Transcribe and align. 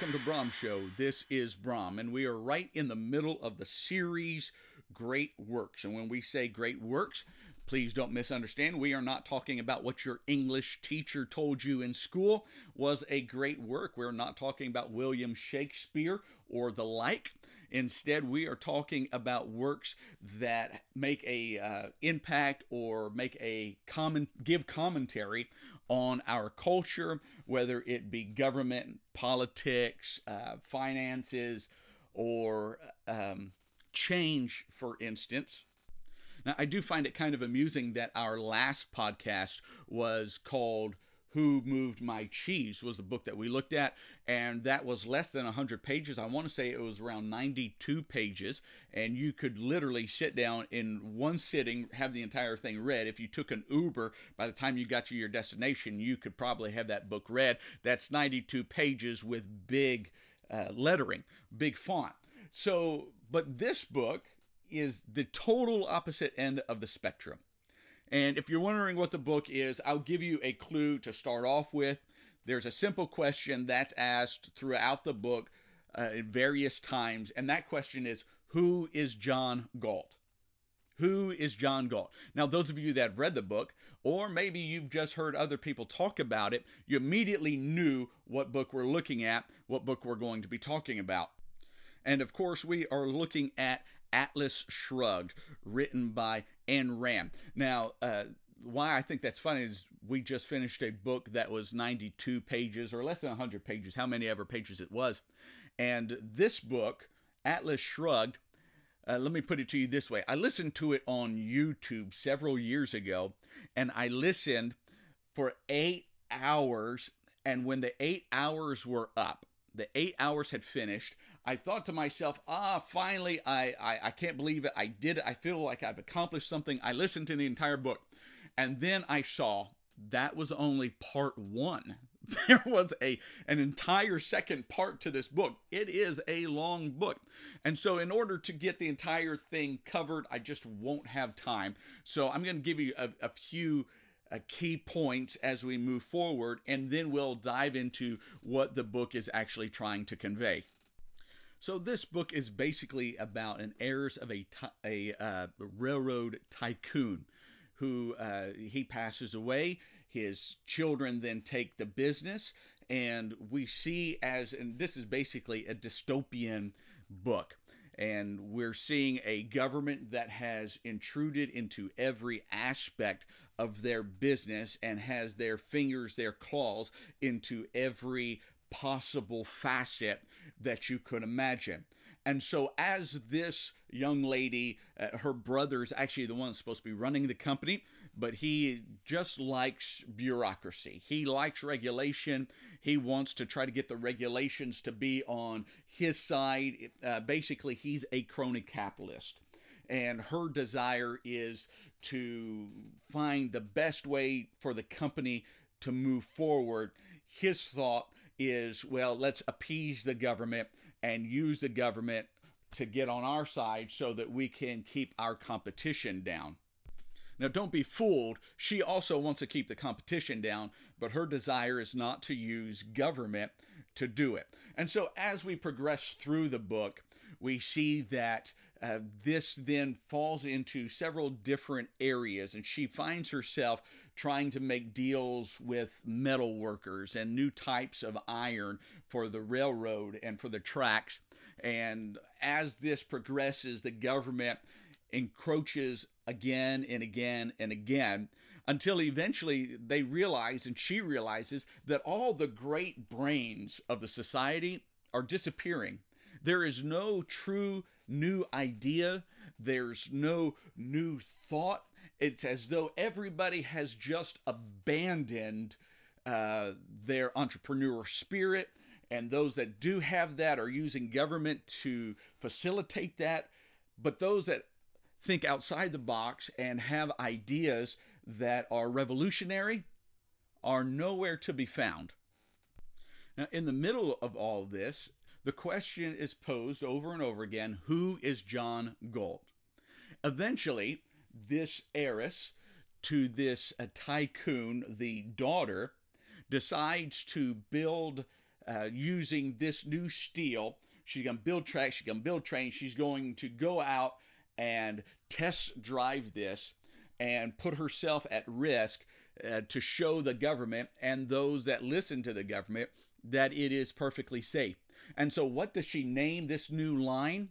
Welcome 0.00 0.18
to 0.18 0.24
Brom 0.24 0.50
Show. 0.50 0.80
This 0.96 1.26
is 1.28 1.54
Brom, 1.54 1.98
and 1.98 2.10
we 2.10 2.24
are 2.24 2.38
right 2.38 2.70
in 2.72 2.88
the 2.88 2.96
middle 2.96 3.38
of 3.42 3.58
the 3.58 3.66
series 3.66 4.50
Great 4.94 5.32
Works. 5.38 5.84
And 5.84 5.94
when 5.94 6.08
we 6.08 6.22
say 6.22 6.48
great 6.48 6.80
works, 6.80 7.26
please 7.70 7.92
don't 7.92 8.10
misunderstand. 8.10 8.80
We 8.80 8.94
are 8.94 9.00
not 9.00 9.24
talking 9.24 9.60
about 9.60 9.84
what 9.84 10.04
your 10.04 10.18
English 10.26 10.80
teacher 10.82 11.24
told 11.24 11.62
you 11.62 11.82
in 11.82 11.94
school 11.94 12.44
was 12.74 13.04
a 13.08 13.20
great 13.20 13.60
work. 13.60 13.92
We're 13.94 14.10
not 14.10 14.36
talking 14.36 14.66
about 14.66 14.90
William 14.90 15.36
Shakespeare 15.36 16.18
or 16.48 16.72
the 16.72 16.84
like. 16.84 17.30
Instead, 17.70 18.28
we 18.28 18.48
are 18.48 18.56
talking 18.56 19.08
about 19.12 19.50
works 19.50 19.94
that 20.40 20.82
make 20.96 21.22
a 21.24 21.60
uh, 21.60 21.82
impact 22.02 22.64
or 22.70 23.08
make 23.10 23.36
a 23.40 23.78
common 23.86 24.26
give 24.42 24.66
commentary 24.66 25.48
on 25.86 26.24
our 26.26 26.50
culture, 26.50 27.20
whether 27.46 27.84
it 27.86 28.10
be 28.10 28.24
government, 28.24 28.98
politics, 29.14 30.18
uh, 30.26 30.56
finances, 30.64 31.68
or 32.14 32.78
um, 33.06 33.52
change, 33.92 34.66
for 34.74 34.96
instance. 35.00 35.66
Now, 36.50 36.56
I 36.58 36.64
do 36.64 36.82
find 36.82 37.06
it 37.06 37.14
kind 37.14 37.32
of 37.32 37.42
amusing 37.42 37.92
that 37.92 38.10
our 38.16 38.36
last 38.36 38.90
podcast 38.90 39.60
was 39.86 40.36
called 40.36 40.96
who 41.28 41.62
Moved 41.64 42.02
My 42.02 42.28
Cheese 42.28 42.82
was 42.82 42.96
the 42.96 43.04
book 43.04 43.24
that 43.26 43.36
we 43.36 43.48
looked 43.48 43.72
at, 43.72 43.94
and 44.26 44.64
that 44.64 44.84
was 44.84 45.06
less 45.06 45.30
than 45.30 45.44
100 45.44 45.80
pages. 45.80 46.18
I 46.18 46.26
want 46.26 46.48
to 46.48 46.52
say 46.52 46.70
it 46.70 46.80
was 46.80 47.00
around 47.00 47.30
92 47.30 48.02
pages, 48.02 48.62
and 48.92 49.16
you 49.16 49.32
could 49.32 49.60
literally 49.60 50.08
sit 50.08 50.34
down 50.34 50.66
in 50.72 50.98
one 51.14 51.38
sitting, 51.38 51.88
have 51.92 52.12
the 52.12 52.22
entire 52.22 52.56
thing 52.56 52.82
read. 52.82 53.06
If 53.06 53.20
you 53.20 53.28
took 53.28 53.52
an 53.52 53.62
Uber, 53.70 54.12
by 54.36 54.48
the 54.48 54.52
time 54.52 54.76
you 54.76 54.86
got 54.86 55.06
to 55.06 55.14
your 55.14 55.28
destination, 55.28 56.00
you 56.00 56.16
could 56.16 56.36
probably 56.36 56.72
have 56.72 56.88
that 56.88 57.08
book 57.08 57.26
read. 57.28 57.58
That's 57.84 58.10
92 58.10 58.64
pages 58.64 59.22
with 59.22 59.68
big 59.68 60.10
uh, 60.50 60.70
lettering, 60.74 61.22
big 61.56 61.76
font. 61.76 62.14
So, 62.50 63.10
but 63.30 63.58
this 63.58 63.84
book 63.84 64.29
is 64.70 65.02
the 65.12 65.24
total 65.24 65.86
opposite 65.86 66.32
end 66.36 66.60
of 66.68 66.80
the 66.80 66.86
spectrum. 66.86 67.38
And 68.10 68.36
if 68.36 68.48
you're 68.48 68.60
wondering 68.60 68.96
what 68.96 69.12
the 69.12 69.18
book 69.18 69.48
is, 69.48 69.80
I'll 69.84 69.98
give 69.98 70.22
you 70.22 70.40
a 70.42 70.52
clue 70.52 70.98
to 71.00 71.12
start 71.12 71.44
off 71.44 71.72
with. 71.72 71.98
There's 72.44 72.66
a 72.66 72.70
simple 72.70 73.06
question 73.06 73.66
that's 73.66 73.94
asked 73.96 74.50
throughout 74.56 75.04
the 75.04 75.12
book 75.12 75.50
uh, 75.96 76.08
at 76.18 76.24
various 76.24 76.80
times, 76.80 77.30
and 77.32 77.48
that 77.48 77.68
question 77.68 78.06
is 78.06 78.24
Who 78.48 78.88
is 78.92 79.14
John 79.14 79.68
Galt? 79.78 80.16
Who 80.98 81.30
is 81.30 81.54
John 81.54 81.88
Galt? 81.88 82.12
Now, 82.34 82.46
those 82.46 82.68
of 82.68 82.78
you 82.78 82.92
that 82.94 83.10
have 83.10 83.18
read 83.18 83.34
the 83.34 83.42
book, 83.42 83.74
or 84.02 84.28
maybe 84.28 84.60
you've 84.60 84.90
just 84.90 85.14
heard 85.14 85.34
other 85.34 85.56
people 85.56 85.86
talk 85.86 86.18
about 86.18 86.52
it, 86.52 86.64
you 86.86 86.96
immediately 86.96 87.56
knew 87.56 88.08
what 88.26 88.52
book 88.52 88.72
we're 88.72 88.86
looking 88.86 89.24
at, 89.24 89.44
what 89.66 89.84
book 89.84 90.04
we're 90.04 90.14
going 90.14 90.42
to 90.42 90.48
be 90.48 90.58
talking 90.58 90.98
about. 90.98 91.30
And 92.04 92.20
of 92.20 92.32
course, 92.32 92.64
we 92.64 92.86
are 92.88 93.06
looking 93.06 93.50
at 93.56 93.82
Atlas 94.12 94.64
Shrugged, 94.68 95.34
written 95.64 96.10
by 96.10 96.44
Ayn 96.68 97.00
Rand. 97.00 97.30
Now, 97.54 97.92
uh, 98.02 98.24
why 98.62 98.96
I 98.96 99.02
think 99.02 99.22
that's 99.22 99.38
funny 99.38 99.62
is 99.62 99.86
we 100.06 100.20
just 100.20 100.46
finished 100.46 100.82
a 100.82 100.90
book 100.90 101.32
that 101.32 101.50
was 101.50 101.72
92 101.72 102.40
pages 102.42 102.92
or 102.92 103.02
less 103.02 103.20
than 103.20 103.30
100 103.30 103.64
pages, 103.64 103.94
how 103.94 104.06
many 104.06 104.28
ever 104.28 104.44
pages 104.44 104.80
it 104.80 104.92
was. 104.92 105.22
And 105.78 106.18
this 106.20 106.60
book, 106.60 107.08
Atlas 107.44 107.80
Shrugged, 107.80 108.38
uh, 109.08 109.18
let 109.18 109.32
me 109.32 109.40
put 109.40 109.60
it 109.60 109.68
to 109.70 109.78
you 109.78 109.86
this 109.86 110.10
way. 110.10 110.22
I 110.28 110.34
listened 110.34 110.74
to 110.76 110.92
it 110.92 111.02
on 111.06 111.36
YouTube 111.36 112.12
several 112.12 112.58
years 112.58 112.92
ago, 112.92 113.32
and 113.74 113.90
I 113.94 114.08
listened 114.08 114.74
for 115.34 115.54
eight 115.68 116.06
hours. 116.30 117.10
And 117.44 117.64
when 117.64 117.80
the 117.80 117.92
eight 118.00 118.26
hours 118.30 118.84
were 118.84 119.08
up, 119.16 119.46
the 119.74 119.88
eight 119.94 120.14
hours 120.18 120.50
had 120.50 120.64
finished, 120.64 121.16
I 121.44 121.56
thought 121.56 121.86
to 121.86 121.92
myself, 121.92 122.38
ah, 122.46 122.80
finally, 122.80 123.40
I, 123.46 123.74
I, 123.80 123.98
I 124.04 124.10
can't 124.10 124.36
believe 124.36 124.64
it. 124.64 124.72
I 124.76 124.86
did 124.86 125.18
it. 125.18 125.24
I 125.26 125.34
feel 125.34 125.62
like 125.62 125.82
I've 125.82 125.98
accomplished 125.98 126.48
something. 126.48 126.80
I 126.82 126.92
listened 126.92 127.26
to 127.28 127.36
the 127.36 127.46
entire 127.46 127.76
book. 127.76 128.00
And 128.58 128.80
then 128.80 129.04
I 129.08 129.22
saw 129.22 129.68
that 130.10 130.36
was 130.36 130.52
only 130.52 130.90
part 130.90 131.38
one. 131.38 131.96
There 132.46 132.62
was 132.64 132.94
a 133.02 133.18
an 133.48 133.58
entire 133.58 134.20
second 134.20 134.68
part 134.68 135.00
to 135.00 135.10
this 135.10 135.26
book. 135.26 135.56
It 135.72 135.88
is 135.88 136.20
a 136.28 136.46
long 136.46 136.90
book. 136.90 137.18
And 137.64 137.76
so 137.76 137.98
in 137.98 138.12
order 138.12 138.38
to 138.38 138.52
get 138.52 138.78
the 138.78 138.86
entire 138.86 139.34
thing 139.34 139.80
covered, 139.84 140.26
I 140.30 140.38
just 140.38 140.64
won't 140.64 141.08
have 141.08 141.34
time. 141.34 141.74
So 142.04 142.30
I'm 142.30 142.44
going 142.44 142.56
to 142.56 142.62
give 142.62 142.78
you 142.78 142.92
a, 142.96 143.08
a 143.20 143.30
few 143.30 143.86
uh, 144.30 144.38
key 144.46 144.76
points 144.76 145.36
as 145.42 145.64
we 145.64 145.76
move 145.76 146.04
forward, 146.04 146.60
and 146.68 146.90
then 146.90 147.10
we'll 147.10 147.34
dive 147.34 147.74
into 147.74 148.18
what 148.42 148.76
the 148.76 148.84
book 148.84 149.16
is 149.16 149.28
actually 149.34 149.70
trying 149.70 150.04
to 150.04 150.14
convey. 150.14 150.64
So 151.60 151.78
this 151.78 152.06
book 152.06 152.32
is 152.32 152.48
basically 152.48 153.16
about 153.16 153.60
an 153.60 153.74
heirs 153.78 154.16
of 154.16 154.32
a, 154.32 154.46
a 154.82 155.12
uh, 155.20 155.46
railroad 155.58 156.40
tycoon 156.50 157.26
who 157.74 158.14
uh, 158.18 158.46
he 158.56 158.82
passes 158.82 159.34
away. 159.34 159.78
His 160.08 160.56
children 160.66 161.20
then 161.20 161.42
take 161.42 161.76
the 161.76 161.84
business, 161.84 162.54
and 162.88 163.34
we 163.50 163.66
see 163.66 164.16
as 164.22 164.54
and 164.54 164.78
this 164.78 164.96
is 164.96 165.04
basically 165.04 165.66
a 165.66 165.74
dystopian 165.74 166.72
book. 167.10 167.58
And 167.98 168.40
we're 168.52 168.72
seeing 168.72 169.20
a 169.26 169.42
government 169.42 170.12
that 170.12 170.30
has 170.30 170.78
intruded 170.82 171.50
into 171.50 171.90
every 171.98 172.42
aspect 172.50 173.26
of 173.58 173.82
their 173.82 174.02
business 174.02 174.78
and 174.82 174.98
has 174.98 175.34
their 175.34 175.58
fingers, 175.58 176.14
their 176.14 176.32
claws 176.32 176.90
into 177.20 177.66
every 177.74 178.40
possible 178.70 179.44
facet 179.44 180.22
that 180.60 180.88
you 180.88 180.98
could 180.98 181.22
imagine. 181.22 181.84
And 182.26 182.42
so, 182.42 182.74
as 182.76 183.22
this 183.30 183.72
young 183.90 184.22
lady, 184.22 184.78
uh, 184.98 185.16
her 185.18 185.32
brother 185.32 185.82
is 185.82 185.92
actually 185.96 186.26
the 186.26 186.34
one 186.34 186.48
that's 186.48 186.58
supposed 186.58 186.82
to 186.82 186.88
be 186.88 186.94
running 186.94 187.26
the 187.26 187.34
company, 187.34 187.82
but 188.16 188.34
he 188.34 188.82
just 189.04 189.40
likes 189.40 190.04
bureaucracy. 190.16 191.00
He 191.06 191.24
likes 191.24 191.62
regulation. 191.62 192.48
He 192.82 192.98
wants 192.98 193.32
to 193.34 193.46
try 193.46 193.64
to 193.64 193.72
get 193.72 193.88
the 193.88 193.96
regulations 193.96 194.82
to 194.82 194.92
be 194.92 195.22
on 195.26 195.64
his 195.86 196.18
side. 196.22 196.90
Uh, 197.04 197.20
basically, 197.20 197.74
he's 197.74 198.04
a 198.12 198.22
crony 198.22 198.60
capitalist. 198.60 199.40
And 199.88 200.20
her 200.20 200.48
desire 200.48 201.18
is 201.24 201.68
to 202.02 202.68
find 203.10 203.50
the 203.50 203.60
best 203.60 204.06
way 204.06 204.50
for 204.60 204.74
the 204.74 204.82
company 204.82 205.44
to 205.80 205.90
move 205.90 206.24
forward. 206.24 206.92
His 207.26 207.64
thought 207.64 208.08
is, 208.40 208.84
well, 208.84 209.16
let's 209.16 209.42
appease 209.46 210.02
the 210.02 210.14
government 210.14 210.66
and 211.02 211.26
use 211.26 211.60
the 211.60 211.68
government 211.68 212.26
to 212.72 212.86
get 212.86 213.08
on 213.08 213.22
our 213.22 213.44
side 213.44 213.90
so 213.90 214.14
that 214.14 214.30
we 214.32 214.48
can 214.48 214.82
keep 214.82 215.14
our 215.18 215.34
competition 215.34 216.22
down. 216.22 216.56
Now, 217.38 217.48
don't 217.48 217.72
be 217.72 217.82
fooled. 217.82 218.38
She 218.56 218.82
also 218.82 219.18
wants 219.18 219.40
to 219.40 219.46
keep 219.46 219.68
the 219.68 219.74
competition 219.74 220.40
down, 220.40 220.70
but 220.98 221.12
her 221.12 221.26
desire 221.26 221.80
is 221.80 221.94
not 221.94 222.22
to 222.24 222.34
use 222.34 222.82
government 222.82 223.52
to 223.94 224.06
do 224.06 224.36
it. 224.36 224.46
And 224.76 224.88
so, 224.88 225.10
as 225.16 225.44
we 225.44 225.56
progress 225.56 226.16
through 226.18 226.48
the 226.48 226.58
book, 226.58 227.02
we 227.40 227.58
see 227.58 228.02
that 228.02 228.52
uh, 228.82 228.98
this 229.24 229.54
then 229.54 229.96
falls 230.08 230.44
into 230.44 230.88
several 230.88 231.30
different 231.30 231.88
areas, 231.98 232.54
and 232.54 232.64
she 232.64 232.86
finds 232.86 233.30
herself 233.30 233.82
trying 234.16 234.50
to 234.50 234.60
make 234.60 234.94
deals 234.94 235.58
with 235.60 236.00
metal 236.04 236.56
workers 236.56 237.16
and 237.16 237.34
new 237.34 237.50
types 237.50 238.02
of 238.02 238.18
iron 238.28 238.78
for 239.08 239.28
the 239.28 239.40
railroad 239.40 240.18
and 240.22 240.40
for 240.40 240.48
the 240.48 240.60
tracks. 240.60 241.20
And 241.62 242.18
as 242.40 242.78
this 242.78 243.02
progresses, 243.02 243.82
the 243.82 243.90
government 243.90 244.58
encroaches 245.12 246.06
again 246.26 246.86
and 246.88 247.02
again 247.02 247.52
and 247.58 247.72
again 247.72 248.28
until 248.68 249.00
eventually 249.00 249.76
they 249.84 250.02
realize, 250.02 250.64
and 250.64 250.78
she 250.78 251.00
realizes, 251.00 251.66
that 251.86 252.02
all 252.04 252.32
the 252.32 252.46
great 252.46 253.08
brains 253.08 253.80
of 253.88 254.00
the 254.00 254.08
society 254.08 254.84
are 255.12 255.22
disappearing. 255.22 255.98
There 256.42 256.64
is 256.64 256.84
no 256.84 257.22
true 257.22 257.84
new 258.06 258.44
idea, 258.54 259.24
there's 259.58 260.08
no 260.12 260.54
new 260.76 261.18
thought, 261.18 261.82
it's 262.20 262.44
as 262.44 262.68
though 262.68 262.92
everybody 262.96 263.62
has 263.62 263.94
just 263.94 264.38
abandoned 264.46 265.76
uh, 266.26 266.72
their 267.04 267.36
entrepreneur 267.36 268.04
spirit. 268.04 268.68
And 269.10 269.30
those 269.30 269.56
that 269.56 269.80
do 269.80 270.00
have 270.00 270.36
that 270.36 270.60
are 270.60 270.68
using 270.68 271.10
government 271.10 271.66
to 271.82 272.14
facilitate 272.38 273.18
that. 273.18 273.48
But 274.00 274.20
those 274.20 274.46
that 274.46 274.66
think 275.20 275.44
outside 275.44 275.92
the 275.92 275.98
box 275.98 276.50
and 276.58 276.80
have 276.80 277.10
ideas 277.18 277.96
that 278.26 278.66
are 278.70 278.88
revolutionary 278.88 279.84
are 280.62 280.84
nowhere 280.84 281.36
to 281.38 281.52
be 281.52 281.66
found. 281.66 282.12
Now, 283.36 283.48
in 283.50 283.64
the 283.64 283.72
middle 283.72 284.18
of 284.22 284.36
all 284.36 284.64
this, 284.66 285.10
the 285.44 285.52
question 285.52 286.14
is 286.14 286.34
posed 286.34 286.84
over 286.84 287.12
and 287.12 287.22
over 287.22 287.42
again 287.42 287.78
who 287.86 288.18
is 288.22 288.42
John 288.42 288.96
Galt? 289.10 289.42
Eventually, 290.22 291.02
this 291.48 291.82
heiress 291.94 292.52
to 293.02 293.28
this 293.28 293.72
uh, 293.78 293.86
tycoon, 293.94 294.84
the 294.88 295.22
daughter, 295.22 295.92
decides 296.50 297.24
to 297.24 297.54
build 297.70 298.24
uh, 298.68 298.88
using 298.92 299.56
this 299.58 299.86
new 299.86 300.08
steel. 300.08 300.76
She's 301.04 301.24
going 301.24 301.38
to 301.38 301.42
build 301.42 301.66
tracks, 301.66 301.96
she's 301.96 302.06
going 302.06 302.18
to 302.18 302.24
build 302.24 302.44
trains, 302.44 302.74
she's 302.74 302.94
going 302.94 303.34
to 303.36 303.48
go 303.48 303.80
out 303.80 304.14
and 304.58 305.02
test 305.28 305.80
drive 305.80 306.34
this 306.34 306.74
and 307.18 307.56
put 307.56 307.74
herself 307.74 308.26
at 308.30 308.44
risk 308.46 309.04
uh, 309.44 309.62
to 309.68 309.80
show 309.80 310.20
the 310.20 310.34
government 310.34 310.88
and 311.00 311.28
those 311.28 311.64
that 311.64 311.82
listen 311.82 312.22
to 312.22 312.32
the 312.32 312.44
government 312.44 312.90
that 313.24 313.52
it 313.52 313.72
is 313.72 313.92
perfectly 313.92 314.42
safe. 314.42 314.76
And 315.16 315.32
so, 315.32 315.44
what 315.44 315.74
does 315.74 315.86
she 315.86 316.04
name 316.04 316.46
this 316.46 316.70
new 316.70 316.96
line? 316.96 317.48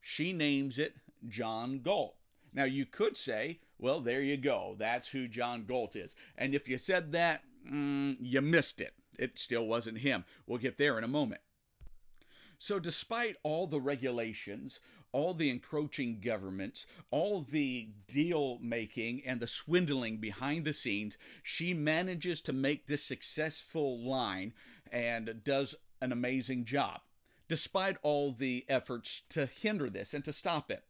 She 0.00 0.32
names 0.32 0.78
it 0.78 0.94
John 1.28 1.80
Galt. 1.80 2.14
Now, 2.52 2.64
you 2.64 2.86
could 2.86 3.16
say, 3.16 3.60
well, 3.78 4.00
there 4.00 4.22
you 4.22 4.36
go. 4.36 4.74
That's 4.78 5.08
who 5.08 5.28
John 5.28 5.64
Galt 5.64 5.94
is. 5.96 6.16
And 6.36 6.54
if 6.54 6.68
you 6.68 6.78
said 6.78 7.12
that, 7.12 7.42
mm, 7.70 8.16
you 8.20 8.40
missed 8.40 8.80
it. 8.80 8.94
It 9.18 9.38
still 9.38 9.66
wasn't 9.66 9.98
him. 9.98 10.24
We'll 10.46 10.58
get 10.58 10.78
there 10.78 10.96
in 10.98 11.04
a 11.04 11.08
moment. 11.08 11.40
So, 12.60 12.80
despite 12.80 13.36
all 13.44 13.66
the 13.68 13.80
regulations, 13.80 14.80
all 15.12 15.32
the 15.32 15.50
encroaching 15.50 16.20
governments, 16.20 16.86
all 17.10 17.40
the 17.40 17.88
deal 18.06 18.58
making 18.60 19.22
and 19.24 19.40
the 19.40 19.46
swindling 19.46 20.18
behind 20.18 20.64
the 20.64 20.72
scenes, 20.72 21.16
she 21.42 21.72
manages 21.72 22.40
to 22.42 22.52
make 22.52 22.86
this 22.86 23.04
successful 23.04 23.98
line 24.00 24.52
and 24.90 25.42
does 25.44 25.74
an 26.00 26.12
amazing 26.12 26.64
job, 26.64 27.00
despite 27.48 27.96
all 28.02 28.32
the 28.32 28.64
efforts 28.68 29.22
to 29.30 29.46
hinder 29.46 29.88
this 29.88 30.12
and 30.12 30.24
to 30.24 30.32
stop 30.32 30.70
it. 30.70 30.84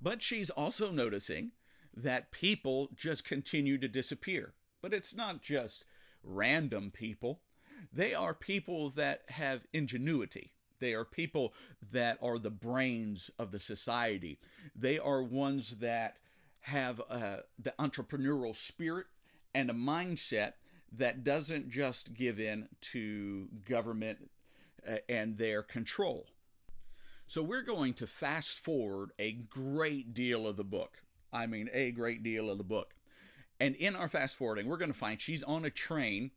But 0.00 0.22
she's 0.22 0.50
also 0.50 0.90
noticing 0.90 1.52
that 1.94 2.30
people 2.30 2.90
just 2.94 3.24
continue 3.24 3.78
to 3.78 3.88
disappear. 3.88 4.54
But 4.80 4.94
it's 4.94 5.14
not 5.14 5.42
just 5.42 5.84
random 6.22 6.90
people, 6.90 7.40
they 7.92 8.14
are 8.14 8.34
people 8.34 8.90
that 8.90 9.22
have 9.28 9.66
ingenuity. 9.72 10.52
They 10.80 10.94
are 10.94 11.04
people 11.04 11.52
that 11.92 12.18
are 12.22 12.38
the 12.38 12.50
brains 12.50 13.30
of 13.38 13.52
the 13.52 13.60
society. 13.60 14.38
They 14.74 14.98
are 14.98 15.22
ones 15.22 15.76
that 15.80 16.18
have 16.60 17.00
uh, 17.08 17.38
the 17.58 17.74
entrepreneurial 17.78 18.54
spirit 18.54 19.06
and 19.54 19.70
a 19.70 19.74
mindset 19.74 20.54
that 20.92 21.24
doesn't 21.24 21.70
just 21.70 22.14
give 22.14 22.40
in 22.40 22.68
to 22.80 23.48
government 23.68 24.30
uh, 24.88 24.96
and 25.08 25.38
their 25.38 25.62
control. 25.62 26.26
So 27.30 27.44
we're 27.44 27.62
going 27.62 27.94
to 27.94 28.08
fast 28.08 28.58
forward 28.58 29.12
a 29.16 29.30
great 29.30 30.12
deal 30.12 30.48
of 30.48 30.56
the 30.56 30.64
book. 30.64 31.04
I 31.32 31.46
mean, 31.46 31.70
a 31.72 31.92
great 31.92 32.24
deal 32.24 32.50
of 32.50 32.58
the 32.58 32.64
book. 32.64 32.96
And 33.60 33.76
in 33.76 33.94
our 33.94 34.08
fast 34.08 34.34
forwarding, 34.34 34.66
we're 34.66 34.78
going 34.78 34.92
to 34.92 34.98
find 34.98 35.22
she's 35.22 35.44
on 35.44 35.64
a 35.64 35.70
train. 35.70 36.32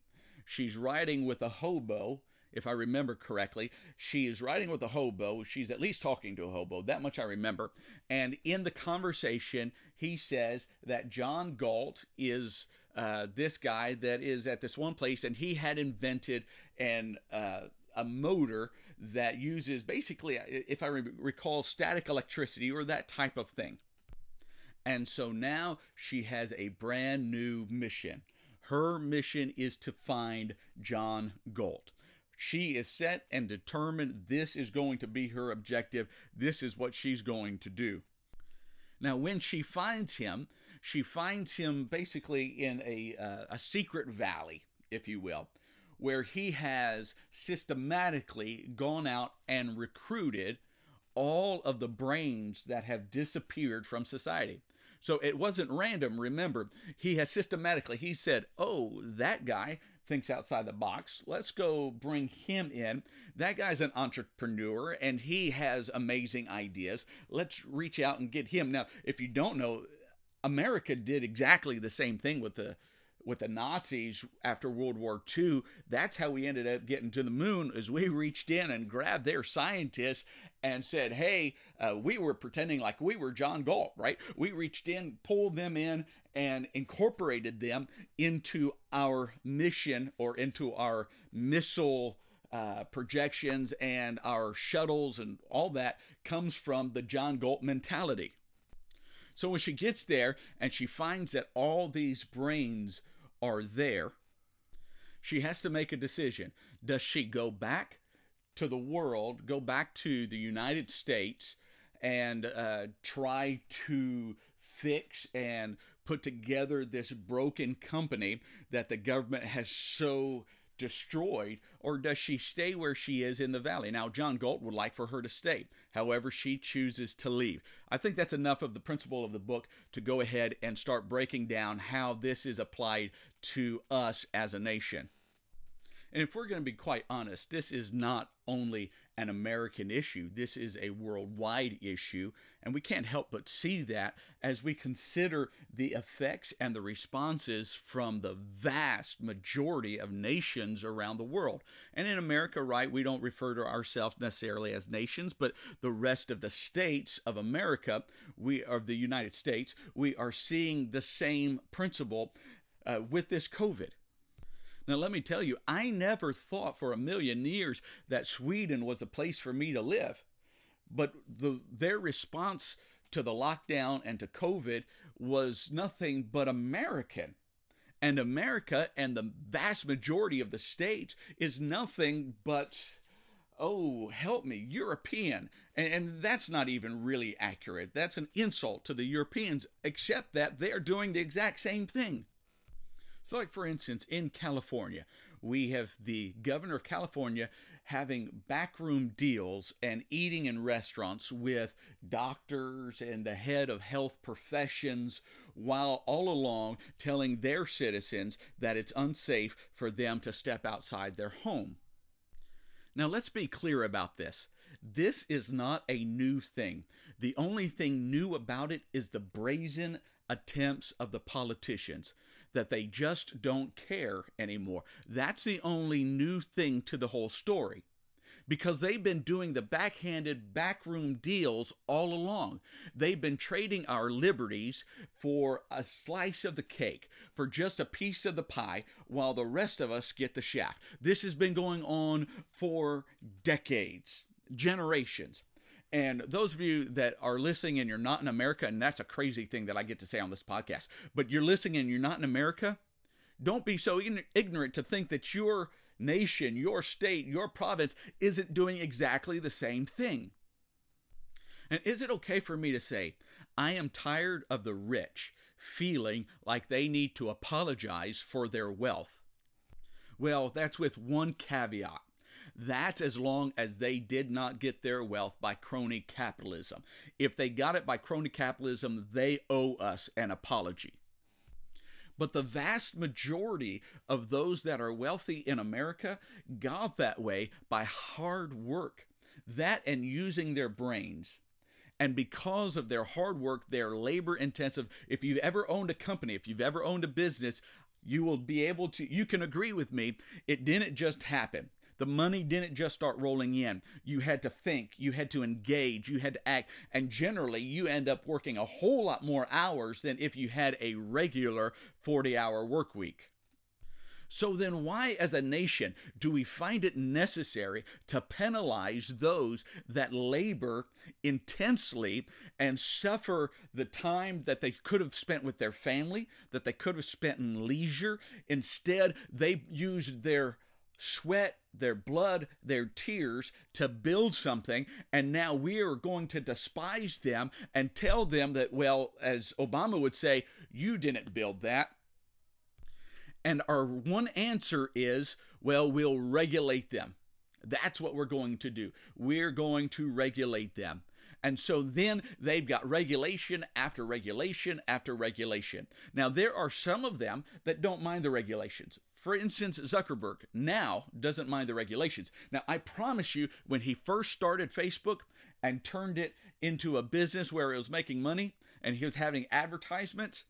She's 0.46 0.76
riding 0.76 1.26
with 1.26 1.42
a 1.42 1.48
hobo 1.48 2.20
if 2.52 2.68
I 2.68 2.70
remember 2.70 3.16
correctly. 3.16 3.72
She 3.96 4.28
is 4.28 4.40
riding 4.40 4.70
with 4.70 4.82
a 4.82 4.86
hobo. 4.86 5.42
She's 5.42 5.72
at 5.72 5.80
least 5.80 6.00
talking 6.00 6.36
to 6.36 6.44
a 6.44 6.52
hobo. 6.52 6.80
That 6.82 7.02
much 7.02 7.18
I 7.18 7.24
remember. 7.24 7.72
And 8.08 8.36
in 8.44 8.62
the 8.62 8.70
conversation, 8.70 9.72
he 9.96 10.16
says 10.16 10.68
that 10.86 11.10
John 11.10 11.56
Galt 11.56 12.04
is 12.16 12.66
uh, 12.96 13.26
this 13.34 13.56
guy 13.56 13.94
that 13.94 14.22
is 14.22 14.46
at 14.46 14.60
this 14.60 14.78
one 14.78 14.94
place, 14.94 15.24
and 15.24 15.34
he 15.34 15.54
had 15.54 15.76
invented 15.76 16.44
an 16.78 17.16
uh, 17.32 17.62
a 17.96 18.04
motor 18.04 18.70
that 18.98 19.38
uses 19.38 19.82
basically, 19.82 20.38
if 20.48 20.82
I 20.82 20.86
recall, 20.86 21.62
static 21.62 22.08
electricity 22.08 22.70
or 22.70 22.84
that 22.84 23.08
type 23.08 23.36
of 23.36 23.48
thing. 23.48 23.78
And 24.86 25.08
so 25.08 25.32
now 25.32 25.78
she 25.94 26.22
has 26.24 26.52
a 26.56 26.68
brand 26.68 27.30
new 27.30 27.66
mission. 27.70 28.22
Her 28.68 28.98
mission 28.98 29.52
is 29.56 29.76
to 29.78 29.92
find 29.92 30.54
John 30.80 31.34
Galt. 31.52 31.90
She 32.36 32.76
is 32.76 32.88
set 32.88 33.24
and 33.30 33.48
determined 33.48 34.24
this 34.28 34.56
is 34.56 34.70
going 34.70 34.98
to 34.98 35.06
be 35.06 35.28
her 35.28 35.50
objective. 35.50 36.08
This 36.36 36.62
is 36.62 36.76
what 36.76 36.94
she's 36.94 37.22
going 37.22 37.58
to 37.58 37.70
do. 37.70 38.02
Now, 39.00 39.16
when 39.16 39.40
she 39.40 39.62
finds 39.62 40.16
him, 40.16 40.48
she 40.80 41.02
finds 41.02 41.56
him 41.56 41.84
basically 41.84 42.46
in 42.46 42.82
a, 42.84 43.16
uh, 43.18 43.54
a 43.54 43.58
secret 43.58 44.08
valley, 44.08 44.64
if 44.90 45.08
you 45.08 45.20
will, 45.20 45.48
where 45.98 46.22
he 46.22 46.52
has 46.52 47.14
systematically 47.30 48.70
gone 48.74 49.06
out 49.06 49.32
and 49.48 49.78
recruited 49.78 50.58
all 51.14 51.60
of 51.62 51.78
the 51.78 51.88
brains 51.88 52.64
that 52.66 52.84
have 52.84 53.10
disappeared 53.10 53.86
from 53.86 54.04
society. 54.04 54.62
So 55.00 55.20
it 55.22 55.38
wasn't 55.38 55.70
random. 55.70 56.18
Remember, 56.18 56.70
he 56.96 57.16
has 57.16 57.30
systematically, 57.30 57.98
he 57.98 58.14
said, 58.14 58.46
Oh, 58.56 59.02
that 59.04 59.44
guy 59.44 59.78
thinks 60.06 60.30
outside 60.30 60.66
the 60.66 60.72
box. 60.72 61.22
Let's 61.26 61.50
go 61.50 61.90
bring 61.90 62.28
him 62.28 62.70
in. 62.70 63.02
That 63.36 63.56
guy's 63.56 63.80
an 63.80 63.92
entrepreneur 63.94 64.92
and 64.92 65.20
he 65.20 65.50
has 65.50 65.90
amazing 65.92 66.48
ideas. 66.48 67.06
Let's 67.28 67.64
reach 67.64 67.98
out 67.98 68.18
and 68.18 68.30
get 68.30 68.48
him. 68.48 68.70
Now, 68.70 68.86
if 69.02 69.20
you 69.20 69.28
don't 69.28 69.56
know, 69.56 69.82
America 70.42 70.94
did 70.94 71.24
exactly 71.24 71.78
the 71.78 71.90
same 71.90 72.18
thing 72.18 72.40
with 72.40 72.54
the 72.54 72.76
with 73.26 73.40
the 73.40 73.48
Nazis 73.48 74.24
after 74.42 74.68
World 74.68 74.96
War 74.96 75.22
II. 75.36 75.62
That's 75.88 76.16
how 76.16 76.30
we 76.30 76.46
ended 76.46 76.66
up 76.66 76.86
getting 76.86 77.10
to 77.12 77.22
the 77.22 77.30
moon. 77.30 77.72
As 77.74 77.90
we 77.90 78.08
reached 78.08 78.50
in 78.50 78.70
and 78.70 78.88
grabbed 78.88 79.24
their 79.24 79.42
scientists 79.42 80.24
and 80.62 80.84
said, 80.84 81.12
"Hey, 81.12 81.54
uh, 81.78 81.96
we 81.96 82.18
were 82.18 82.34
pretending 82.34 82.80
like 82.80 83.00
we 83.00 83.16
were 83.16 83.32
John 83.32 83.62
Galt, 83.62 83.92
right? 83.96 84.18
We 84.36 84.52
reached 84.52 84.88
in, 84.88 85.18
pulled 85.22 85.56
them 85.56 85.76
in, 85.76 86.06
and 86.34 86.68
incorporated 86.74 87.60
them 87.60 87.88
into 88.18 88.72
our 88.92 89.34
mission 89.44 90.12
or 90.18 90.36
into 90.36 90.74
our 90.74 91.08
missile 91.32 92.18
uh, 92.52 92.84
projections 92.84 93.72
and 93.80 94.20
our 94.24 94.54
shuttles 94.54 95.18
and 95.18 95.38
all 95.50 95.70
that 95.70 95.98
comes 96.24 96.56
from 96.56 96.92
the 96.92 97.02
John 97.02 97.36
Galt 97.36 97.62
mentality. 97.62 98.34
So 99.34 99.48
when 99.48 99.58
she 99.58 99.72
gets 99.72 100.04
there 100.04 100.36
and 100.60 100.72
she 100.72 100.86
finds 100.86 101.32
that 101.32 101.48
all 101.54 101.88
these 101.88 102.22
brains 102.22 103.02
are 103.44 103.62
there, 103.62 104.12
she 105.20 105.40
has 105.40 105.60
to 105.62 105.70
make 105.70 105.92
a 105.92 105.96
decision. 105.96 106.52
Does 106.84 107.02
she 107.02 107.24
go 107.24 107.50
back 107.50 107.98
to 108.56 108.68
the 108.68 108.78
world, 108.78 109.46
go 109.46 109.60
back 109.60 109.94
to 109.94 110.26
the 110.26 110.36
United 110.36 110.90
States, 110.90 111.56
and 112.00 112.46
uh, 112.46 112.86
try 113.02 113.60
to 113.86 114.36
fix 114.60 115.26
and 115.34 115.76
put 116.04 116.22
together 116.22 116.84
this 116.84 117.12
broken 117.12 117.74
company 117.74 118.40
that 118.70 118.88
the 118.88 118.96
government 118.96 119.44
has 119.44 119.68
so 119.68 120.44
destroyed, 120.78 121.58
or 121.80 121.98
does 121.98 122.18
she 122.18 122.38
stay 122.38 122.74
where 122.74 122.94
she 122.94 123.22
is 123.22 123.40
in 123.40 123.52
the 123.52 123.60
valley? 123.60 123.90
Now, 123.90 124.08
John 124.08 124.36
Galt 124.36 124.62
would 124.62 124.74
like 124.74 124.94
for 124.94 125.08
her 125.08 125.22
to 125.22 125.28
stay. 125.28 125.66
However, 125.92 126.30
she 126.30 126.58
chooses 126.58 127.14
to 127.16 127.30
leave. 127.30 127.62
I 127.88 127.96
think 127.96 128.16
that's 128.16 128.32
enough 128.32 128.62
of 128.62 128.74
the 128.74 128.80
principle 128.80 129.24
of 129.24 129.32
the 129.32 129.38
book 129.38 129.68
to 129.92 130.00
go 130.00 130.20
ahead 130.20 130.54
and 130.62 130.76
start 130.76 131.08
breaking 131.08 131.46
down 131.46 131.78
how 131.78 132.14
this 132.14 132.46
is 132.46 132.58
applied 132.58 133.10
to 133.42 133.82
us 133.90 134.26
as 134.34 134.54
a 134.54 134.58
nation. 134.58 135.10
And 136.12 136.22
if 136.22 136.34
we're 136.34 136.46
going 136.46 136.60
to 136.60 136.64
be 136.64 136.72
quite 136.72 137.04
honest, 137.10 137.50
this 137.50 137.72
is 137.72 137.92
not 137.92 138.30
only 138.46 138.92
an 139.16 139.28
American 139.28 139.90
issue, 139.90 140.28
this 140.32 140.56
is 140.56 140.76
a 140.80 140.90
worldwide 140.90 141.78
issue. 141.80 142.32
And 142.62 142.72
we 142.72 142.80
can't 142.80 143.06
help 143.06 143.28
but 143.30 143.48
see 143.48 143.82
that 143.82 144.14
as 144.42 144.64
we 144.64 144.74
consider 144.74 145.50
the 145.72 145.92
effects 145.92 146.54
and 146.58 146.74
the 146.74 146.80
responses 146.80 147.74
from 147.74 148.20
the 148.20 148.34
vast 148.34 149.22
majority 149.22 149.98
of 149.98 150.10
nations 150.10 150.82
around 150.82 151.18
the 151.18 151.24
world. 151.24 151.62
And 151.92 152.08
in 152.08 152.16
America, 152.16 152.62
right, 152.62 152.90
we 152.90 153.02
don't 153.02 153.22
refer 153.22 153.54
to 153.54 153.64
ourselves 153.66 154.16
necessarily 154.18 154.72
as 154.72 154.90
nations, 154.90 155.34
but 155.34 155.52
the 155.82 155.92
rest 155.92 156.30
of 156.30 156.40
the 156.40 156.50
states 156.50 157.20
of 157.26 157.36
America, 157.36 158.04
we 158.36 158.64
of 158.64 158.86
the 158.86 158.96
United 158.96 159.34
States, 159.34 159.74
we 159.94 160.16
are 160.16 160.32
seeing 160.32 160.90
the 160.90 161.02
same 161.02 161.60
principle 161.70 162.32
uh, 162.86 163.00
with 163.08 163.28
this 163.28 163.46
COVID. 163.46 163.90
Now, 164.86 164.96
let 164.96 165.10
me 165.10 165.20
tell 165.20 165.42
you, 165.42 165.56
I 165.66 165.90
never 165.90 166.32
thought 166.32 166.78
for 166.78 166.92
a 166.92 166.98
million 166.98 167.44
years 167.46 167.80
that 168.08 168.26
Sweden 168.26 168.84
was 168.84 169.00
a 169.00 169.06
place 169.06 169.38
for 169.38 169.52
me 169.52 169.72
to 169.72 169.80
live. 169.80 170.24
But 170.90 171.14
the, 171.26 171.60
their 171.72 171.98
response 171.98 172.76
to 173.10 173.22
the 173.22 173.30
lockdown 173.30 174.02
and 174.04 174.20
to 174.20 174.26
COVID 174.26 174.84
was 175.18 175.70
nothing 175.72 176.28
but 176.30 176.48
American. 176.48 177.34
And 178.02 178.18
America 178.18 178.90
and 178.96 179.16
the 179.16 179.32
vast 179.48 179.86
majority 179.86 180.40
of 180.40 180.50
the 180.50 180.58
states 180.58 181.16
is 181.38 181.58
nothing 181.58 182.34
but, 182.44 182.84
oh, 183.58 184.08
help 184.08 184.44
me, 184.44 184.66
European. 184.68 185.48
And, 185.74 185.86
and 185.86 186.22
that's 186.22 186.50
not 186.50 186.68
even 186.68 187.04
really 187.04 187.34
accurate. 187.40 187.94
That's 187.94 188.18
an 188.18 188.28
insult 188.34 188.84
to 188.84 188.94
the 188.94 189.04
Europeans, 189.04 189.66
except 189.82 190.34
that 190.34 190.60
they're 190.60 190.80
doing 190.80 191.14
the 191.14 191.20
exact 191.20 191.60
same 191.60 191.86
thing. 191.86 192.26
So, 193.24 193.38
like 193.38 193.52
for 193.54 193.66
instance, 193.66 194.04
in 194.10 194.28
California, 194.28 195.06
we 195.40 195.70
have 195.70 195.96
the 195.98 196.34
governor 196.42 196.76
of 196.76 196.84
California 196.84 197.48
having 197.84 198.42
backroom 198.48 199.12
deals 199.16 199.72
and 199.82 200.04
eating 200.10 200.44
in 200.44 200.62
restaurants 200.62 201.32
with 201.32 201.74
doctors 202.06 203.00
and 203.00 203.24
the 203.24 203.34
head 203.34 203.70
of 203.70 203.80
health 203.80 204.20
professions, 204.20 205.22
while 205.54 206.02
all 206.04 206.28
along 206.28 206.76
telling 206.98 207.40
their 207.40 207.64
citizens 207.64 208.36
that 208.58 208.76
it's 208.76 208.92
unsafe 208.94 209.56
for 209.74 209.90
them 209.90 210.20
to 210.20 210.32
step 210.32 210.66
outside 210.66 211.16
their 211.16 211.30
home. 211.30 211.76
Now, 212.94 213.06
let's 213.06 213.30
be 213.30 213.46
clear 213.46 213.84
about 213.84 214.18
this. 214.18 214.48
This 214.82 215.24
is 215.30 215.50
not 215.50 215.82
a 215.88 216.04
new 216.04 216.40
thing. 216.40 216.84
The 217.18 217.34
only 217.38 217.68
thing 217.68 218.10
new 218.10 218.34
about 218.34 218.70
it 218.70 218.82
is 218.92 219.08
the 219.08 219.20
brazen 219.20 220.00
attempts 220.28 220.92
of 220.92 221.10
the 221.10 221.20
politicians 221.20 222.12
that 222.54 222.70
they 222.70 222.84
just 222.84 223.42
don't 223.42 223.76
care 223.76 224.24
anymore. 224.38 224.84
That's 225.08 225.44
the 225.44 225.60
only 225.62 226.02
new 226.04 226.40
thing 226.40 226.82
to 226.82 226.96
the 226.96 227.08
whole 227.08 227.28
story. 227.28 227.82
Because 228.46 228.80
they've 228.80 229.02
been 229.02 229.20
doing 229.20 229.54
the 229.54 229.62
backhanded 229.62 230.52
backroom 230.52 231.14
deals 231.14 231.72
all 231.86 232.12
along. 232.12 232.60
They've 232.94 233.20
been 233.20 233.38
trading 233.38 233.86
our 233.86 234.10
liberties 234.10 234.84
for 235.16 235.62
a 235.70 235.82
slice 235.82 236.44
of 236.44 236.54
the 236.54 236.62
cake, 236.62 237.08
for 237.32 237.46
just 237.46 237.80
a 237.80 237.86
piece 237.86 238.26
of 238.26 238.36
the 238.36 238.42
pie, 238.42 238.84
while 239.06 239.32
the 239.32 239.46
rest 239.46 239.80
of 239.80 239.90
us 239.90 240.12
get 240.12 240.34
the 240.34 240.42
shaft. 240.42 240.78
This 241.00 241.22
has 241.22 241.34
been 241.34 241.54
going 241.54 241.82
on 241.84 242.26
for 242.50 243.06
decades, 243.44 244.24
generations. 244.54 245.42
And 245.94 246.24
those 246.26 246.54
of 246.54 246.60
you 246.60 246.86
that 246.86 247.14
are 247.22 247.38
listening 247.38 247.78
and 247.78 247.88
you're 247.88 247.98
not 247.98 248.20
in 248.20 248.26
America, 248.26 248.66
and 248.66 248.82
that's 248.82 248.98
a 248.98 249.04
crazy 249.04 249.46
thing 249.46 249.66
that 249.66 249.76
I 249.76 249.84
get 249.84 250.00
to 250.00 250.06
say 250.06 250.18
on 250.18 250.28
this 250.28 250.42
podcast, 250.42 250.88
but 251.14 251.30
you're 251.30 251.40
listening 251.40 251.76
and 251.76 251.88
you're 251.88 252.00
not 252.00 252.18
in 252.18 252.24
America, 252.24 252.78
don't 253.40 253.64
be 253.64 253.76
so 253.76 254.00
ignorant 254.34 254.74
to 254.74 254.82
think 254.82 255.08
that 255.10 255.34
your 255.34 255.70
nation, 255.96 256.56
your 256.56 256.82
state, 256.82 257.26
your 257.26 257.46
province 257.46 257.94
isn't 258.18 258.52
doing 258.52 258.78
exactly 258.78 259.38
the 259.38 259.50
same 259.50 259.86
thing. 259.86 260.32
And 261.70 261.78
is 261.84 262.02
it 262.02 262.10
okay 262.10 262.40
for 262.40 262.56
me 262.56 262.72
to 262.72 262.80
say, 262.80 263.14
I 263.56 263.74
am 263.74 263.88
tired 263.88 264.42
of 264.50 264.64
the 264.64 264.74
rich 264.74 265.32
feeling 265.56 266.26
like 266.44 266.66
they 266.66 266.88
need 266.88 267.14
to 267.14 267.30
apologize 267.30 268.18
for 268.18 268.48
their 268.48 268.68
wealth? 268.68 269.20
Well, 270.18 270.50
that's 270.52 270.76
with 270.76 270.98
one 270.98 271.34
caveat. 271.34 272.00
That's 272.56 273.00
as 273.00 273.18
long 273.18 273.52
as 273.56 273.78
they 273.78 273.98
did 273.98 274.30
not 274.30 274.60
get 274.60 274.82
their 274.82 275.02
wealth 275.02 275.34
by 275.40 275.54
crony 275.54 276.00
capitalism. 276.00 276.84
If 277.18 277.36
they 277.36 277.48
got 277.48 277.74
it 277.74 277.84
by 277.84 277.96
crony 277.96 278.28
capitalism, 278.28 279.08
they 279.12 279.40
owe 279.50 279.74
us 279.74 280.08
an 280.16 280.30
apology. 280.30 280.94
But 282.16 282.32
the 282.32 282.42
vast 282.42 282.96
majority 282.96 283.82
of 284.08 284.30
those 284.30 284.62
that 284.62 284.80
are 284.80 284.92
wealthy 284.92 285.38
in 285.38 285.58
America 285.58 286.20
got 286.60 286.96
that 286.98 287.20
way 287.20 287.50
by 287.68 287.84
hard 287.84 288.54
work, 288.54 289.08
that 289.46 289.82
and 289.84 290.04
using 290.04 290.54
their 290.54 290.68
brains. 290.68 291.40
And 291.98 292.14
because 292.14 292.76
of 292.76 292.88
their 292.88 293.04
hard 293.04 293.40
work, 293.40 293.62
they're 293.68 293.96
labor 293.96 294.36
intensive. 294.36 294.88
If 295.08 295.24
you've 295.24 295.38
ever 295.38 295.68
owned 295.68 295.90
a 295.90 295.94
company, 295.94 296.34
if 296.34 296.46
you've 296.46 296.60
ever 296.60 296.84
owned 296.84 297.02
a 297.02 297.08
business, 297.08 297.60
you 298.04 298.24
will 298.24 298.36
be 298.36 298.64
able 298.64 298.88
to, 298.90 299.12
you 299.12 299.26
can 299.26 299.42
agree 299.42 299.72
with 299.72 299.92
me, 299.92 300.16
it 300.46 300.64
didn't 300.64 300.94
just 300.94 301.24
happen. 301.24 301.70
The 301.98 302.06
money 302.06 302.42
didn't 302.42 302.74
just 302.74 302.94
start 302.94 303.18
rolling 303.18 303.54
in. 303.54 303.82
You 304.04 304.20
had 304.20 304.42
to 304.42 304.50
think, 304.50 304.92
you 304.96 305.12
had 305.12 305.30
to 305.32 305.42
engage, 305.42 306.08
you 306.08 306.18
had 306.18 306.34
to 306.34 306.48
act, 306.48 306.70
and 306.92 307.10
generally 307.10 307.60
you 307.60 307.86
end 307.86 308.08
up 308.08 308.26
working 308.26 308.56
a 308.56 308.64
whole 308.64 309.04
lot 309.04 309.24
more 309.24 309.46
hours 309.50 310.00
than 310.02 310.16
if 310.18 310.36
you 310.36 310.48
had 310.48 310.76
a 310.80 310.94
regular 310.94 311.72
40 312.02 312.36
hour 312.36 312.64
work 312.64 312.94
week. 312.94 313.30
So 314.28 314.56
then, 314.56 314.82
why 314.82 315.12
as 315.20 315.32
a 315.32 315.40
nation 315.40 315.94
do 316.18 316.28
we 316.30 316.42
find 316.42 316.84
it 316.84 316.96
necessary 316.96 317.84
to 318.08 318.20
penalize 318.20 319.12
those 319.20 319.64
that 319.88 320.12
labor 320.12 320.86
intensely 321.22 322.26
and 322.58 322.80
suffer 322.80 323.52
the 323.72 323.84
time 323.84 324.42
that 324.46 324.60
they 324.60 324.72
could 324.72 325.00
have 325.00 325.14
spent 325.14 325.44
with 325.44 325.58
their 325.58 325.70
family, 325.70 326.26
that 326.50 326.64
they 326.64 326.72
could 326.72 326.96
have 326.96 327.04
spent 327.04 327.38
in 327.38 327.66
leisure? 327.68 328.18
Instead, 328.48 329.14
they 329.32 329.62
use 329.70 330.12
their 330.22 330.58
sweat, 330.98 331.58
their 331.72 331.94
blood, 331.94 332.46
their 332.62 332.86
tears 332.86 333.52
to 333.72 333.88
build 333.88 334.34
something, 334.34 334.86
and 335.12 335.32
now 335.32 335.54
we 335.54 335.80
are 335.80 335.96
going 335.96 336.26
to 336.28 336.40
despise 336.40 337.20
them 337.20 337.50
and 337.74 337.94
tell 337.94 338.24
them 338.24 338.52
that, 338.52 338.72
well, 338.72 339.12
as 339.20 339.52
Obama 339.58 340.00
would 340.00 340.14
say, 340.14 340.44
you 340.72 340.96
didn't 340.98 341.34
build 341.34 341.62
that. 341.62 341.90
And 343.44 343.62
our 343.68 343.84
one 343.84 344.28
answer 344.28 344.90
is, 344.94 345.36
well, 345.60 345.90
we'll 345.90 346.18
regulate 346.18 346.90
them. 346.90 347.14
That's 347.62 348.00
what 348.00 348.14
we're 348.14 348.24
going 348.24 348.58
to 348.58 348.70
do. 348.70 348.92
We're 349.16 349.50
going 349.50 349.88
to 349.90 350.10
regulate 350.10 350.74
them. 350.74 351.02
And 351.42 351.58
so 351.58 351.82
then 351.82 352.22
they've 352.40 352.64
got 352.64 352.88
regulation 352.88 353.66
after 353.76 354.04
regulation 354.04 354.80
after 354.88 355.14
regulation. 355.14 355.86
Now, 356.14 356.30
there 356.30 356.54
are 356.54 356.70
some 356.70 357.04
of 357.04 357.18
them 357.18 357.44
that 357.64 357.82
don't 357.82 358.02
mind 358.02 358.24
the 358.24 358.30
regulations. 358.30 358.98
For 359.24 359.34
instance, 359.34 359.78
Zuckerberg 359.78 360.42
now 360.52 361.06
doesn't 361.18 361.48
mind 361.48 361.70
the 361.70 361.74
regulations. 361.74 362.30
Now, 362.52 362.60
I 362.68 362.76
promise 362.76 363.34
you, 363.34 363.48
when 363.66 363.80
he 363.80 363.94
first 363.94 364.30
started 364.32 364.70
Facebook 364.70 365.20
and 365.62 365.82
turned 365.82 366.18
it 366.18 366.34
into 366.60 366.98
a 366.98 367.02
business 367.02 367.50
where 367.50 367.72
it 367.72 367.78
was 367.78 367.88
making 367.88 368.20
money 368.20 368.54
and 368.82 368.96
he 368.96 369.04
was 369.06 369.14
having 369.14 369.46
advertisements, 369.50 370.44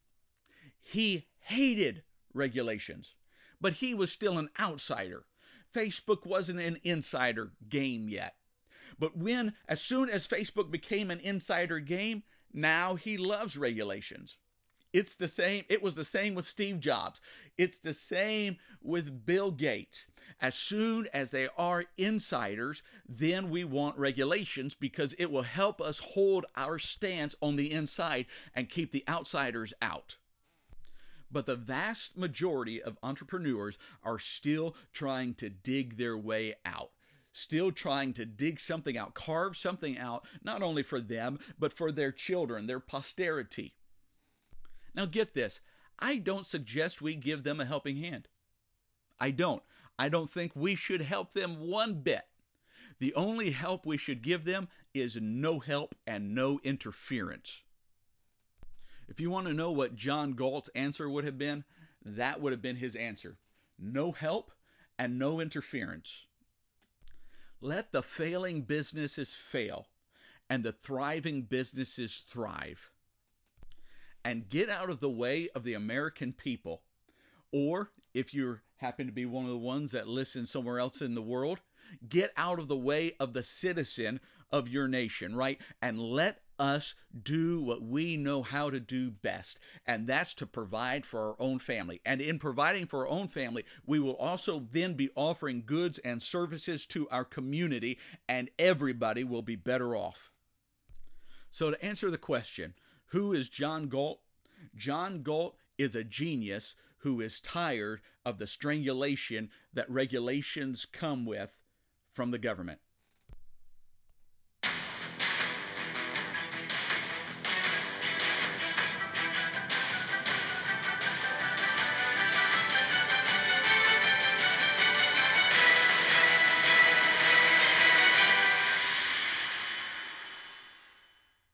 he 0.81 1.29
hated 1.39 2.03
regulations, 2.33 3.15
but 3.61 3.75
he 3.75 3.95
was 3.95 4.11
still 4.11 4.39
an 4.39 4.51
outsider. 4.59 5.27
Facebook 5.73 6.27
wasn't 6.27 6.59
an 6.59 6.81
insider 6.83 7.53
game 7.69 8.09
yet. 8.09 8.35
But 8.99 9.17
when, 9.17 9.55
as 9.69 9.81
soon 9.81 10.11
as 10.11 10.27
Facebook 10.27 10.73
became 10.73 11.13
an 11.13 11.21
insider 11.21 11.79
game, 11.79 12.25
now 12.53 12.97
he 12.97 13.17
loves 13.17 13.57
regulations. 13.57 14.37
It's 14.95 15.17
the 15.17 15.27
same. 15.27 15.65
It 15.69 15.83
was 15.83 15.97
the 15.97 16.05
same 16.05 16.37
with 16.37 16.45
Steve 16.45 16.79
Jobs. 16.79 17.21
It's 17.59 17.81
the 17.81 17.93
same 17.93 18.59
with 18.81 19.27
Bill 19.27 19.51
Gates. 19.51 20.07
As 20.41 20.55
soon 20.55 21.09
as 21.13 21.33
they 21.33 21.49
are 21.59 21.87
insiders, 21.99 22.85
then 23.09 23.51
we 23.51 23.65
want 23.65 23.99
regulations 23.99 24.73
because 24.75 25.13
it 25.19 25.33
will 25.33 25.43
help 25.43 25.81
us 25.81 25.99
hold 25.99 26.47
our 26.57 26.79
stance 26.79 27.35
on 27.41 27.57
the 27.57 27.73
inside 27.73 28.27
and 28.55 28.71
keep 28.71 28.93
the 28.93 29.03
outsiders 29.09 29.75
out. 29.83 30.17
But 31.29 31.47
the 31.47 31.57
vast 31.57 32.17
majority 32.17 32.81
of 32.81 32.97
entrepreneurs 33.03 33.77
are 34.05 34.21
still 34.21 34.77
trying 34.93 35.35
to 35.35 35.51
dig 35.51 35.97
their 35.97 36.17
way 36.17 36.55
out 36.65 36.91
still 37.37 37.73
trying 37.73 38.13
to 38.13 38.25
dig 38.25 38.61
something 38.61 38.97
out, 38.97 39.13
carve 39.13 39.57
something 39.57 39.99
out, 39.99 40.25
not 40.45 40.63
only 40.63 40.85
for 40.85 41.01
them, 41.01 41.37
but 41.59 41.73
for 41.73 41.91
their 41.91 42.13
children, 42.13 42.69
their 42.69 42.79
posterity. 42.79 43.75
Now, 44.95 45.07
get 45.07 45.35
this 45.35 45.61
I 45.99 46.17
don't 46.17 46.47
suggest 46.47 47.03
we 47.03 47.15
give 47.15 47.45
them 47.45 47.61
a 47.61 47.65
helping 47.65 47.97
hand. 47.97 48.29
I 49.21 49.31
don't. 49.31 49.63
I 49.99 50.09
don't 50.09 50.31
think 50.31 50.53
we 50.55 50.75
should 50.75 51.03
help 51.03 51.35
them 51.35 51.69
one 51.69 51.95
bit. 51.95 52.25
The 52.99 53.15
only 53.15 53.51
help 53.51 53.87
we 53.87 53.97
should 53.97 54.23
give 54.23 54.45
them 54.45 54.69
is 54.93 55.19
no 55.21 55.61
help 55.61 55.95
and 56.07 56.35
no 56.35 56.61
interference. 56.63 57.63
If 59.09 59.21
you 59.21 59.31
want 59.31 59.47
to 59.47 59.53
know 59.53 59.71
what 59.71 59.97
John 59.97 60.33
Galt's 60.33 60.71
answer 60.75 61.09
would 61.09 61.25
have 61.25 61.39
been, 61.39 61.65
that 62.05 62.41
would 62.41 62.53
have 62.53 62.63
been 62.63 62.77
his 62.77 62.97
answer 62.97 63.37
no 63.77 64.13
help 64.13 64.53
and 64.99 65.19
no 65.19 65.41
interference. 65.41 66.27
Let 67.61 67.91
the 67.91 68.03
failing 68.03 68.63
businesses 68.63 69.35
fail 69.35 69.89
and 70.49 70.63
the 70.63 70.73
thriving 70.73 71.43
businesses 71.43 72.25
thrive 72.29 72.93
and 74.25 74.49
get 74.49 74.69
out 74.71 74.91
of 74.91 75.01
the 75.01 75.11
way 75.11 75.49
of 75.55 75.65
the 75.65 75.75
American 75.75 76.33
people. 76.33 76.83
Or 77.53 77.91
if 78.13 78.33
you 78.33 78.61
happen 78.77 79.07
to 79.07 79.13
be 79.13 79.27
one 79.27 79.45
of 79.45 79.51
the 79.51 79.57
ones 79.57 79.93
that 79.93 80.09
listen 80.09 80.47
somewhere 80.47 80.79
else 80.79 81.01
in 81.01 81.15
the 81.15 81.23
world, 81.23 81.61
get 82.09 82.33
out 82.37 82.59
of 82.59 82.69
the 82.69 82.77
way 82.77 83.15
of 83.21 83.33
the 83.33 83.43
citizen 83.43 84.21
of 84.51 84.69
your 84.69 84.89
nation, 84.89 85.37
right? 85.37 85.61
And 85.83 85.99
let 85.99 86.41
us 86.59 86.95
do 87.23 87.61
what 87.61 87.83
we 87.83 88.17
know 88.17 88.43
how 88.43 88.71
to 88.71 88.79
do 88.79 89.11
best, 89.11 89.59
and 89.87 90.07
that's 90.07 90.35
to 90.35 90.47
provide 90.47 91.05
for 91.05 91.31
our 91.31 91.37
own 91.41 91.59
family. 91.59 92.01
And 92.05 92.21
in 92.21 92.39
providing 92.39 92.87
for 92.87 93.01
our 93.01 93.09
own 93.09 93.29
family, 93.29 93.65
we 93.85 93.99
will 93.99 94.17
also 94.17 94.67
then 94.71 94.95
be 94.95 95.11
offering 95.17 95.65
goods 95.67 95.99
and 95.99 96.23
services 96.23 96.87
to 96.87 97.09
our 97.11 97.25
community, 97.25 97.99
and 98.29 98.51
everybody 98.59 99.25
will 99.25 99.43
be 99.43 99.57
better 99.57 99.97
off. 99.97 100.31
So, 101.51 101.71
to 101.71 101.85
answer 101.85 102.11
the 102.11 102.19
question, 102.19 102.75
who 103.15 103.33
is 103.33 103.49
John 103.49 103.87
Galt? 103.87 104.19
John 104.75 105.23
Galt 105.23 105.65
is 105.79 105.95
a 105.95 106.03
genius 106.03 106.75
who 106.99 107.21
is 107.21 107.39
tired 107.39 108.01
of 108.27 108.39
the 108.39 108.47
strangulation 108.49 109.51
that 109.73 109.89
regulations 109.89 110.85
come 110.85 111.25
with 111.25 111.57
from 112.13 112.33
the 112.33 112.41
government. 112.41 112.81